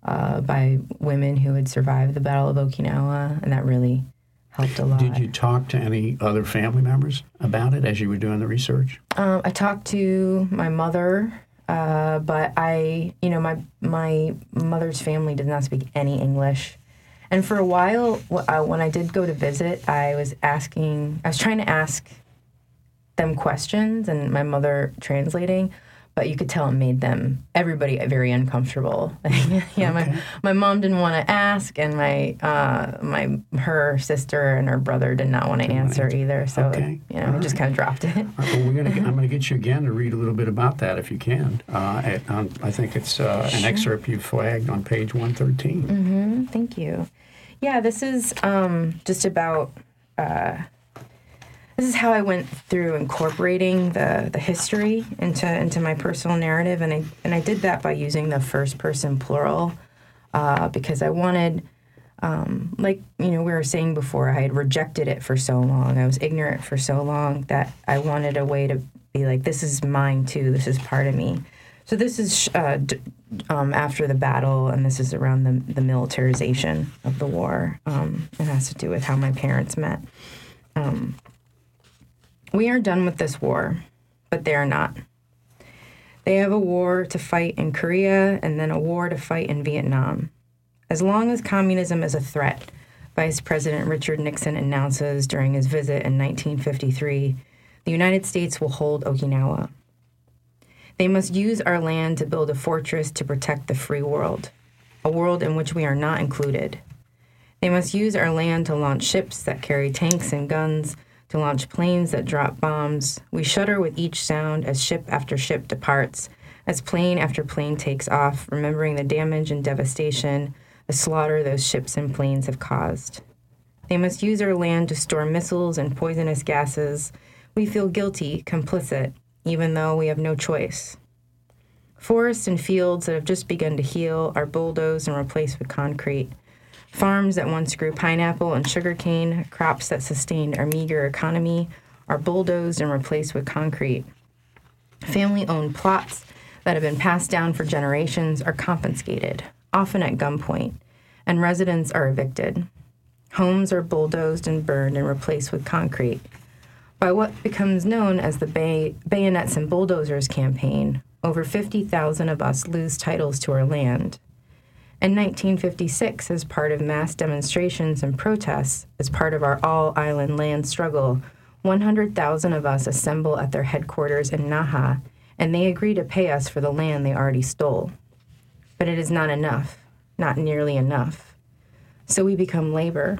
uh, 0.05 0.41
by 0.41 0.79
women 0.99 1.37
who 1.37 1.55
had 1.55 1.69
survived 1.69 2.15
the 2.15 2.21
Battle 2.21 2.49
of 2.49 2.57
Okinawa 2.57 3.43
and 3.43 3.53
that 3.53 3.65
really 3.65 4.05
helped 4.51 4.79
a 4.79 4.85
lot. 4.85 4.99
did 4.99 5.19
you 5.19 5.29
talk 5.29 5.69
to 5.69 5.77
any 5.77 6.17
other 6.21 6.45
family 6.45 6.83
members 6.83 7.23
about 7.41 7.75
it 7.75 7.85
as 7.85 8.01
you 8.01 8.09
were 8.09 8.17
doing 8.17 8.41
the 8.41 8.47
research? 8.47 9.01
Um, 9.17 9.43
I 9.45 9.51
talked 9.51 9.87
to 9.89 10.49
my 10.51 10.69
mother, 10.69 11.33
uh, 11.69 12.21
but 12.21 12.53
I, 12.57 13.15
you 13.21 13.31
know, 13.31 13.41
my 13.41 13.63
my 13.81 14.35
mother's 14.53 15.01
family 15.01 15.35
does 15.35 15.47
not 15.47 15.65
speak 15.65 15.89
any 15.95 16.21
English, 16.21 16.79
and 17.31 17.45
for 17.45 17.57
a 17.59 17.65
while, 17.67 18.21
uh, 18.31 18.63
when 18.63 18.81
I 18.81 18.89
did 18.91 19.13
go 19.13 19.27
to 19.27 19.33
visit, 19.35 19.89
I 19.89 20.15
was 20.15 20.35
asking, 20.43 21.21
I 21.25 21.29
was 21.29 21.39
trying 21.39 21.59
to 21.59 21.69
ask 21.69 22.09
them 23.17 23.35
questions, 23.35 24.09
and 24.09 24.31
my 24.31 24.43
mother 24.43 24.93
translating, 25.01 25.73
but 26.15 26.31
you 26.31 26.37
could 26.37 26.49
tell 26.49 26.67
it 26.69 26.73
made 26.73 27.03
them 27.03 27.45
everybody 27.55 27.99
very 28.07 28.31
uncomfortable. 28.31 29.15
yeah, 29.77 29.91
my 29.93 30.19
my 30.43 30.53
mom 30.55 30.81
didn't 30.81 31.01
want 31.01 31.15
to 31.15 31.31
ask, 31.31 31.79
and 31.79 31.95
my 31.95 32.37
uh, 32.43 32.97
my 33.03 33.39
her 33.59 33.99
sister 33.99 34.57
and 34.57 34.67
her 34.69 34.79
brother 34.79 35.15
did 35.15 35.29
not 35.29 35.47
want 35.49 35.61
to 35.63 35.69
answer 35.71 36.09
either. 36.09 36.47
So 36.47 36.65
Okay. 36.69 37.01
you 37.11 37.21
know, 37.21 37.35
I 37.37 37.39
just 37.39 37.57
kind 37.57 37.69
of 37.71 37.77
dropped 37.77 38.05
it. 38.05 38.15
Right, 38.17 38.33
well, 38.39 38.67
we're 38.67 38.83
gonna, 38.83 38.91
I'm 39.07 39.13
going 39.15 39.29
to 39.29 39.29
get 39.29 39.51
you 39.51 39.57
again 39.57 39.85
to 39.85 39.93
read 39.93 40.15
a 40.15 40.17
little 40.17 40.33
bit 40.35 40.49
about 40.49 40.79
that 40.79 40.99
if 40.99 41.11
you 41.11 41.19
can. 41.19 41.61
Uh, 41.71 42.01
at, 42.03 42.31
on, 42.31 42.51
I 42.63 42.71
think 42.71 42.97
it's 42.97 43.21
uh, 43.21 43.51
an 43.53 43.65
excerpt 43.67 44.09
you 44.09 44.19
flagged 44.19 44.71
on 44.71 44.85
page 44.85 45.13
113. 45.13 45.83
Mm-hmm. 45.83 46.26
Thank 46.51 46.79
you. 46.79 47.09
Yeah, 47.61 47.81
this 47.81 48.03
is 48.03 48.35
um, 48.43 49.01
just 49.05 49.25
about. 49.25 49.73
Uh, 50.19 50.59
this 51.77 51.87
is 51.87 51.95
how 51.95 52.11
I 52.11 52.23
went 52.23 52.49
through 52.49 52.95
incorporating 52.95 53.91
the, 53.91 54.31
the 54.33 54.39
history 54.39 55.05
into 55.19 55.47
into 55.47 55.79
my 55.79 55.95
personal 55.95 56.39
narrative, 56.39 56.81
and 56.81 56.93
I 56.93 57.05
and 57.23 57.35
I 57.35 57.41
did 57.41 57.59
that 57.59 57.83
by 57.83 57.93
using 57.93 58.31
the 58.31 58.41
first 58.41 58.79
person 58.79 59.19
plural, 59.19 59.75
uh, 60.33 60.69
because 60.69 61.03
I 61.03 61.11
wanted, 61.11 61.69
um, 62.23 62.75
like 62.79 63.03
you 63.19 63.31
know 63.31 63.43
we 63.43 63.53
were 63.53 63.63
saying 63.63 63.93
before, 63.93 64.31
I 64.31 64.41
had 64.41 64.55
rejected 64.55 65.07
it 65.07 65.23
for 65.23 65.37
so 65.37 65.61
long, 65.61 65.99
I 65.99 66.07
was 66.07 66.19
ignorant 66.23 66.65
for 66.65 66.79
so 66.79 67.03
long 67.03 67.43
that 67.43 67.73
I 67.87 67.99
wanted 67.99 68.39
a 68.39 68.45
way 68.45 68.67
to 68.69 68.81
be 69.13 69.27
like, 69.27 69.43
this 69.43 69.63
is 69.63 69.85
mine 69.85 70.25
too, 70.25 70.53
this 70.53 70.67
is 70.67 70.79
part 70.79 71.07
of 71.07 71.15
me. 71.15 71.43
So 71.87 71.95
this 71.95 72.19
is 72.19 72.51
uh, 72.53 72.79
d- 72.79 73.01
um, 73.49 73.73
after 73.73 74.09
the 74.09 74.15
battle, 74.15 74.69
and 74.69 74.85
this 74.85 74.99
is 74.99 75.15
around 75.15 75.45
the, 75.45 75.73
the 75.73 75.81
militarization 75.81 76.93
of 77.05 77.21
the 77.21 77.27
war. 77.27 77.81
Um, 77.87 78.29
it 78.41 78.45
has 78.45 78.69
to 78.69 78.75
do 78.75 78.91
with 78.91 79.05
how 79.05 79.15
my 79.15 79.31
parents 79.31 79.77
met. 79.77 80.01
Um, 80.75 81.15
we 82.53 82.69
are 82.69 82.81
done 82.81 83.05
with 83.05 83.19
this 83.19 83.41
war, 83.41 83.85
but 84.31 84.45
they 84.45 84.57
are 84.57 84.67
not. 84.67 84.97
They 86.25 86.37
have 86.37 86.51
a 86.51 86.59
war 86.59 87.05
to 87.07 87.19
fight 87.21 87.55
in 87.57 87.73
Korea 87.73 88.41
and 88.43 88.59
then 88.59 88.73
a 88.73 88.81
war 88.81 89.09
to 89.09 89.17
fight 89.17 89.49
in 89.49 89.63
Vietnam. 89.63 90.31
As 90.91 91.03
long 91.03 91.31
as 91.31 91.41
communism 91.41 92.03
is 92.03 92.17
a 92.17 92.21
threat, 92.21 92.73
Vice 93.15 93.41
President 93.41 93.87
Richard 93.87 94.19
Nixon 94.19 94.57
announces 94.57 95.29
during 95.29 95.55
his 95.55 95.69
visit 95.69 96.03
in 96.05 96.19
1953, 96.19 97.37
the 97.85 97.93
United 97.93 98.27
States 98.27 98.61
will 98.61 98.71
hold 98.71 99.05
Okinawa. 99.05 99.71
They 100.99 101.09
must 101.09 101.35
use 101.35 101.61
our 101.61 101.79
land 101.79 102.19
to 102.19 102.27
build 102.27 102.49
a 102.49 102.55
fortress 102.55 103.11
to 103.13 103.25
protect 103.25 103.67
the 103.67 103.75
free 103.75 104.03
world, 104.03 104.51
a 105.05 105.11
world 105.11 105.43
in 105.43 105.55
which 105.55 105.75
we 105.75 105.85
are 105.85 105.95
not 105.95 106.21
included. 106.21 106.81
They 107.61 107.69
must 107.69 107.95
use 107.95 108.17
our 108.17 108.31
land 108.31 108.67
to 108.67 108.77
launch 108.77 109.03
ships 109.03 109.43
that 109.43 109.63
carry 109.63 109.91
tanks 109.91 110.33
and 110.33 110.49
guns, 110.49 110.97
to 111.29 111.39
launch 111.39 111.69
planes 111.69 112.13
that 112.13 112.25
drop 112.25 112.61
bombs. 112.61 113.21
We 113.31 113.43
shudder 113.43 113.81
with 113.81 113.99
each 113.99 114.23
sound 114.23 114.65
as 114.65 114.83
ship 114.83 115.05
after 115.09 115.37
ship 115.37 115.69
departs, 115.69 116.29
as 116.67 116.81
plane 116.81 117.19
after 117.19 117.45
plane 117.45 117.77
takes 117.77 118.09
off, 118.09 118.49
remembering 118.51 118.97
the 118.97 119.05
damage 119.05 119.51
and 119.51 119.63
devastation, 119.63 120.55
the 120.87 120.93
slaughter 120.93 121.43
those 121.43 121.67
ships 121.67 121.97
and 121.97 122.15
planes 122.15 122.47
have 122.47 122.59
caused. 122.59 123.23
They 123.89 123.97
must 123.97 124.23
use 124.23 124.41
our 124.41 124.55
land 124.55 124.89
to 124.89 124.97
store 124.97 125.27
missiles 125.27 125.79
and 125.79 125.97
poisonous 125.97 126.43
gases. 126.43 127.13
We 127.55 127.67
feel 127.67 127.89
guilty, 127.89 128.43
complicit, 128.45 129.13
even 129.47 129.75
though 129.75 129.97
we 129.97 130.09
have 130.09 130.19
no 130.19 130.35
choice. 130.35 130.97
Forests 131.97 132.47
and 132.47 132.61
fields 132.61 133.07
that 133.07 133.15
have 133.15 133.25
just 133.25 133.49
begun 133.49 133.77
to 133.77 133.83
heal 133.83 134.33
are 134.37 134.45
bulldozed 134.45 135.09
and 135.09 135.17
replaced 135.17 135.59
with 135.59 135.69
concrete. 135.69 136.31
Farms 136.93 137.37
that 137.37 137.49
once 137.49 137.75
grew 137.75 137.93
pineapple 137.93 138.55
and 138.55 138.69
sugarcane, 138.69 139.45
crops 139.51 139.89
that 139.89 140.03
sustained 140.03 140.59
our 140.59 140.67
meager 140.67 141.07
economy, 141.07 141.69
are 142.09 142.19
bulldozed 142.19 142.81
and 142.81 142.91
replaced 142.91 143.35
with 143.35 143.47
concrete. 143.47 144.05
Family 145.01 145.47
owned 145.49 145.75
plots 145.75 146.25
that 146.65 146.75
have 146.75 146.83
been 146.83 146.97
passed 146.97 147.31
down 147.31 147.53
for 147.53 147.65
generations 147.65 148.43
are 148.43 148.53
confiscated, 148.53 149.45
often 149.73 150.03
at 150.03 150.17
gunpoint, 150.17 150.75
and 151.27 151.41
residents 151.41 151.91
are 151.93 152.09
evicted. 152.09 152.67
Homes 153.33 153.73
are 153.73 153.83
bulldozed 153.83 154.49
and 154.49 154.65
burned 154.65 154.97
and 154.97 155.07
replaced 155.07 155.53
with 155.53 155.65
concrete. 155.65 156.21
By 156.99 157.13
what 157.13 157.43
becomes 157.43 157.85
known 157.85 158.19
as 158.19 158.39
the 158.39 158.47
Bay- 158.47 158.95
Bayonets 159.07 159.57
and 159.57 159.69
Bulldozers 159.69 160.29
campaign, 160.29 161.03
over 161.23 161.45
50,000 161.45 162.29
of 162.29 162.41
us 162.41 162.67
lose 162.67 162.97
titles 162.97 163.39
to 163.41 163.53
our 163.53 163.67
land. 163.67 164.19
In 165.03 165.15
1956, 165.15 166.31
as 166.31 166.45
part 166.45 166.73
of 166.73 166.81
mass 166.81 167.15
demonstrations 167.15 168.03
and 168.03 168.17
protests, 168.17 168.87
as 168.99 169.11
part 169.11 169.35
of 169.35 169.43
our 169.43 169.61
all 169.63 169.93
island 169.95 170.39
land 170.39 170.67
struggle, 170.67 171.21
100,000 171.61 172.53
of 172.55 172.65
us 172.65 172.87
assemble 172.87 173.39
at 173.39 173.53
their 173.53 173.65
headquarters 173.65 174.31
in 174.31 174.49
Naha, 174.49 175.03
and 175.39 175.55
they 175.55 175.67
agree 175.67 175.93
to 175.93 176.03
pay 176.03 176.31
us 176.31 176.49
for 176.49 176.63
the 176.63 176.73
land 176.73 177.05
they 177.05 177.15
already 177.15 177.43
stole. 177.43 177.93
But 178.79 178.89
it 178.89 178.99
is 178.99 179.11
not 179.11 179.29
enough, 179.29 179.79
not 180.17 180.39
nearly 180.39 180.77
enough. 180.77 181.35
So 182.07 182.25
we 182.25 182.37
become 182.37 182.73
labor. 182.73 183.19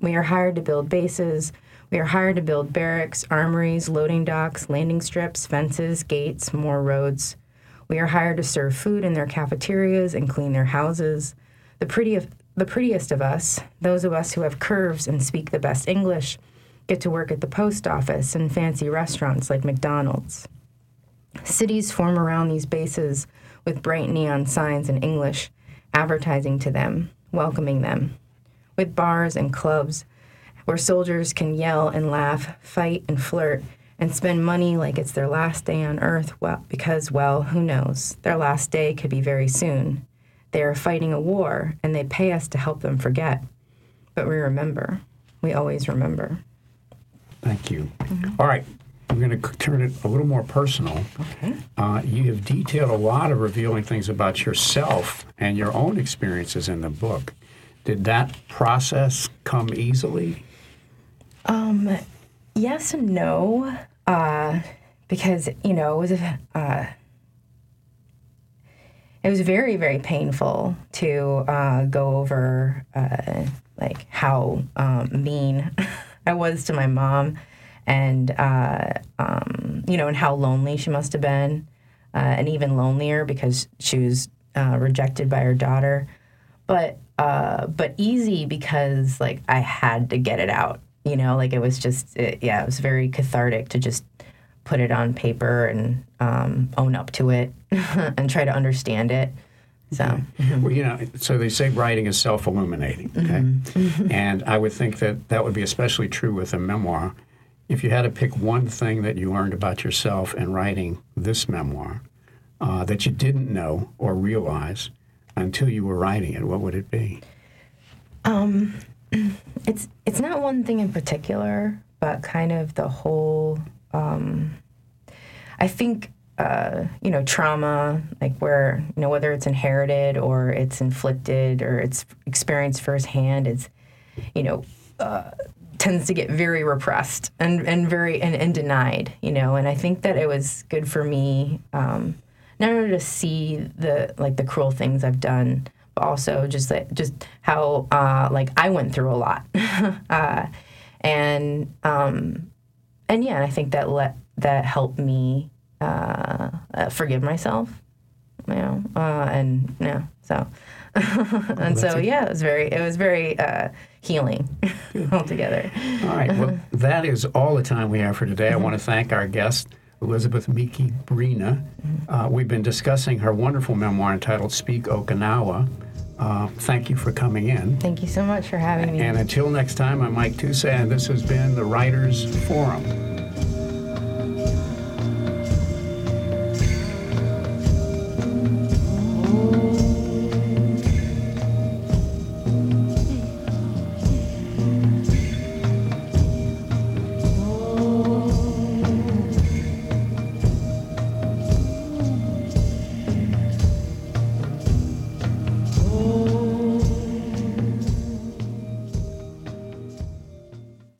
We 0.00 0.14
are 0.14 0.22
hired 0.22 0.54
to 0.56 0.62
build 0.62 0.88
bases. 0.88 1.52
We 1.90 2.00
are 2.00 2.04
hired 2.04 2.36
to 2.36 2.42
build 2.42 2.72
barracks, 2.72 3.24
armories, 3.30 3.88
loading 3.88 4.24
docks, 4.24 4.68
landing 4.68 5.00
strips, 5.00 5.46
fences, 5.46 6.02
gates, 6.02 6.52
more 6.52 6.82
roads. 6.82 7.36
We 7.88 8.00
are 8.00 8.06
hired 8.06 8.38
to 8.38 8.42
serve 8.42 8.74
food 8.74 9.04
in 9.04 9.12
their 9.12 9.26
cafeterias 9.26 10.12
and 10.14 10.28
clean 10.28 10.52
their 10.52 10.64
houses. 10.64 11.36
The 11.78 11.86
prettiest, 11.86 12.28
the 12.56 12.64
prettiest 12.64 13.12
of 13.12 13.22
us, 13.22 13.60
those 13.80 14.04
of 14.04 14.12
us 14.12 14.32
who 14.32 14.40
have 14.40 14.58
curves 14.58 15.06
and 15.06 15.22
speak 15.22 15.50
the 15.50 15.60
best 15.60 15.86
English, 15.86 16.38
get 16.88 17.00
to 17.02 17.10
work 17.10 17.30
at 17.30 17.40
the 17.40 17.46
post 17.46 17.86
office 17.86 18.34
and 18.34 18.52
fancy 18.52 18.88
restaurants 18.88 19.48
like 19.48 19.64
McDonald's. 19.64 20.48
Cities 21.44 21.92
form 21.92 22.18
around 22.18 22.48
these 22.48 22.66
bases 22.66 23.28
with 23.64 23.82
bright 23.82 24.08
neon 24.08 24.46
signs 24.46 24.88
in 24.88 25.02
English, 25.02 25.50
advertising 25.94 26.58
to 26.60 26.70
them, 26.70 27.10
welcoming 27.30 27.82
them, 27.82 28.16
with 28.76 28.96
bars 28.96 29.36
and 29.36 29.52
clubs 29.52 30.04
where 30.66 30.76
soldiers 30.76 31.32
can 31.32 31.54
yell 31.54 31.88
and 31.88 32.10
laugh, 32.10 32.54
fight 32.60 33.02
and 33.08 33.22
flirt, 33.22 33.62
and 33.98 34.14
spend 34.14 34.44
money 34.44 34.76
like 34.76 34.98
it's 34.98 35.12
their 35.12 35.28
last 35.28 35.64
day 35.64 35.82
on 35.82 35.98
earth, 36.00 36.38
well, 36.40 36.64
because, 36.68 37.10
well, 37.10 37.44
who 37.44 37.62
knows? 37.62 38.16
Their 38.22 38.36
last 38.36 38.70
day 38.70 38.92
could 38.92 39.08
be 39.08 39.22
very 39.22 39.48
soon. 39.48 40.06
They 40.50 40.62
are 40.62 40.74
fighting 40.74 41.12
a 41.12 41.20
war, 41.20 41.74
and 41.82 41.94
they 41.94 42.04
pay 42.04 42.32
us 42.32 42.46
to 42.48 42.58
help 42.58 42.82
them 42.82 42.98
forget. 42.98 43.42
But 44.14 44.28
we 44.28 44.36
remember. 44.36 45.00
We 45.40 45.52
always 45.52 45.88
remember. 45.88 46.38
Thank 47.42 47.70
you. 47.70 47.90
All 48.38 48.46
right. 48.46 48.64
I'm 49.08 49.20
going 49.20 49.40
to 49.40 49.52
turn 49.58 49.80
it 49.82 49.92
a 50.02 50.08
little 50.08 50.26
more 50.26 50.42
personal. 50.42 51.04
Okay. 51.20 51.54
Uh, 51.76 52.02
you 52.04 52.24
have 52.24 52.44
detailed 52.44 52.90
a 52.90 52.96
lot 52.96 53.30
of 53.30 53.40
revealing 53.40 53.84
things 53.84 54.08
about 54.08 54.44
yourself 54.44 55.24
and 55.38 55.56
your 55.56 55.72
own 55.72 55.98
experiences 55.98 56.68
in 56.68 56.80
the 56.80 56.90
book. 56.90 57.32
Did 57.84 58.04
that 58.04 58.36
process 58.48 59.28
come 59.44 59.72
easily? 59.72 60.42
Yes 62.54 62.94
and 62.94 63.10
no. 63.10 63.76
Uh, 64.06 64.60
because 65.08 65.48
you 65.62 65.72
know 65.74 65.96
it 65.96 65.98
was 65.98 66.12
a, 66.12 66.38
uh, 66.54 66.86
it 69.22 69.30
was 69.30 69.40
very 69.40 69.76
very 69.76 69.98
painful 69.98 70.76
to 70.92 71.44
uh, 71.48 71.84
go 71.84 72.16
over 72.16 72.84
uh, 72.94 73.44
like 73.80 74.06
how 74.08 74.62
um, 74.76 75.22
mean 75.22 75.70
I 76.26 76.34
was 76.34 76.64
to 76.64 76.72
my 76.72 76.86
mom, 76.86 77.38
and 77.86 78.30
uh, 78.32 78.94
um, 79.18 79.84
you 79.86 79.96
know, 79.96 80.08
and 80.08 80.16
how 80.16 80.34
lonely 80.34 80.76
she 80.76 80.90
must 80.90 81.12
have 81.12 81.22
been, 81.22 81.68
uh, 82.14 82.18
and 82.18 82.48
even 82.48 82.76
lonelier 82.76 83.24
because 83.24 83.68
she 83.78 83.98
was 83.98 84.28
rejected 84.56 85.28
by 85.28 85.40
her 85.40 85.54
daughter, 85.54 86.08
but 86.66 86.98
but 87.16 87.94
easy 87.96 88.46
because 88.46 89.20
like 89.20 89.42
I 89.48 89.60
had 89.60 90.10
to 90.10 90.18
get 90.18 90.40
it 90.40 90.50
out. 90.50 90.80
You 91.06 91.16
know, 91.16 91.36
like 91.36 91.52
it 91.52 91.60
was 91.60 91.78
just 91.78 92.16
it, 92.16 92.38
yeah, 92.42 92.62
it 92.62 92.66
was 92.66 92.80
very 92.80 93.08
cathartic 93.08 93.68
to 93.70 93.78
just 93.78 94.04
put 94.64 94.80
it 94.80 94.90
on 94.90 95.14
paper 95.14 95.66
and 95.66 96.04
um, 96.20 96.68
own 96.76 96.96
up 96.96 97.12
to 97.12 97.30
it 97.30 97.52
and 97.70 98.28
try 98.28 98.44
to 98.44 98.50
understand 98.50 99.10
it. 99.10 99.32
So, 99.92 100.20
well, 100.60 100.72
you 100.72 100.82
know, 100.82 100.98
so 101.14 101.38
they 101.38 101.48
say 101.48 101.70
writing 101.70 102.06
is 102.06 102.20
self 102.20 102.46
illuminating, 102.46 103.12
okay? 103.16 103.40
Mm-hmm. 103.78 104.10
and 104.10 104.42
I 104.42 104.58
would 104.58 104.72
think 104.72 104.98
that 104.98 105.28
that 105.28 105.44
would 105.44 105.54
be 105.54 105.62
especially 105.62 106.08
true 106.08 106.34
with 106.34 106.52
a 106.52 106.58
memoir. 106.58 107.14
If 107.68 107.82
you 107.82 107.90
had 107.90 108.02
to 108.02 108.10
pick 108.10 108.36
one 108.36 108.68
thing 108.68 109.02
that 109.02 109.16
you 109.16 109.32
learned 109.32 109.54
about 109.54 109.84
yourself 109.84 110.34
in 110.34 110.52
writing 110.52 111.02
this 111.16 111.48
memoir 111.48 112.02
uh, 112.60 112.84
that 112.84 113.06
you 113.06 113.12
didn't 113.12 113.52
know 113.52 113.90
or 113.98 114.14
realize 114.14 114.90
until 115.36 115.68
you 115.68 115.84
were 115.84 115.96
writing 115.96 116.32
it, 116.32 116.44
what 116.44 116.60
would 116.60 116.74
it 116.74 116.90
be? 116.90 117.20
Um, 118.24 118.74
it's 119.12 119.88
it's 120.04 120.20
not 120.20 120.40
one 120.40 120.64
thing 120.64 120.80
in 120.80 120.92
particular, 120.92 121.82
but 122.00 122.22
kind 122.22 122.52
of 122.52 122.74
the 122.74 122.88
whole. 122.88 123.58
Um, 123.92 124.56
I 125.58 125.68
think 125.68 126.12
uh, 126.38 126.84
you 127.00 127.10
know, 127.10 127.22
trauma, 127.22 128.02
like 128.20 128.36
where, 128.38 128.84
you 128.94 129.00
know, 129.00 129.08
whether 129.08 129.32
it's 129.32 129.46
inherited 129.46 130.18
or 130.18 130.50
it's 130.50 130.82
inflicted 130.82 131.62
or 131.62 131.78
it's 131.78 132.04
experienced 132.26 132.82
firsthand, 132.82 133.46
it's 133.46 133.70
you 134.34 134.42
know, 134.42 134.64
uh, 134.98 135.30
tends 135.78 136.06
to 136.06 136.14
get 136.14 136.30
very 136.30 136.64
repressed 136.64 137.32
and, 137.38 137.66
and 137.66 137.88
very 137.88 138.20
and, 138.20 138.34
and 138.34 138.54
denied, 138.54 139.12
you 139.22 139.32
know. 139.32 139.56
And 139.56 139.66
I 139.66 139.74
think 139.74 140.02
that 140.02 140.16
it 140.16 140.28
was 140.28 140.64
good 140.68 140.90
for 140.90 141.02
me 141.02 141.60
um, 141.72 142.16
not 142.58 142.70
only 142.70 142.90
to 142.90 143.00
see 143.00 143.56
the 143.56 144.14
like 144.18 144.36
the 144.36 144.44
cruel 144.44 144.70
things 144.70 145.04
I've 145.04 145.20
done, 145.20 145.68
also 145.96 146.46
just 146.46 146.68
that 146.68 146.92
just 146.94 147.14
how 147.40 147.88
uh, 147.90 148.28
like 148.30 148.50
I 148.56 148.70
went 148.70 148.94
through 148.94 149.12
a 149.12 149.16
lot, 149.16 149.46
uh, 150.10 150.46
and 151.00 151.72
um, 151.82 152.50
and 153.08 153.24
yeah, 153.24 153.42
I 153.42 153.50
think 153.50 153.72
that 153.72 153.88
let 153.88 154.16
that 154.38 154.64
helped 154.64 154.98
me 154.98 155.50
uh, 155.80 156.50
uh, 156.74 156.88
forgive 156.90 157.22
myself, 157.22 157.70
you 158.48 158.54
know, 158.54 158.82
uh, 158.94 159.28
and 159.30 159.74
yeah, 159.80 160.02
so 160.22 160.46
and 160.94 161.78
so 161.78 161.98
yeah, 161.98 162.24
it 162.24 162.30
was 162.30 162.42
very 162.42 162.68
it 162.68 162.80
was 162.80 162.96
very 162.96 163.38
uh, 163.38 163.68
healing 164.00 164.48
altogether. 165.12 165.70
All 166.04 166.16
right, 166.16 166.36
well, 166.36 166.58
that 166.72 167.04
is 167.04 167.24
all 167.26 167.54
the 167.54 167.62
time 167.62 167.90
we 167.90 167.98
have 168.00 168.16
for 168.16 168.26
today. 168.26 168.50
I 168.50 168.56
want 168.56 168.74
to 168.74 168.78
thank 168.78 169.12
our 169.12 169.26
guest. 169.26 169.68
Elizabeth 170.02 170.46
Miki 170.46 170.90
Brina. 171.06 171.64
Uh, 172.06 172.28
we've 172.30 172.48
been 172.48 172.62
discussing 172.62 173.18
her 173.18 173.32
wonderful 173.32 173.74
memoir 173.74 174.12
entitled 174.12 174.52
Speak 174.52 174.84
Okinawa. 174.84 175.68
Uh, 176.18 176.48
thank 176.48 176.88
you 176.88 176.96
for 176.96 177.12
coming 177.12 177.48
in. 177.48 177.76
Thank 177.78 178.02
you 178.02 178.08
so 178.08 178.24
much 178.24 178.48
for 178.48 178.58
having 178.58 178.92
me. 178.92 179.00
And 179.00 179.18
until 179.18 179.50
next 179.50 179.74
time, 179.74 180.00
I'm 180.00 180.14
Mike 180.14 180.32
Tusa, 180.34 180.70
and 180.70 180.90
this 180.90 181.06
has 181.08 181.22
been 181.22 181.54
the 181.54 181.64
Writers 181.64 182.24
Forum. 182.46 183.15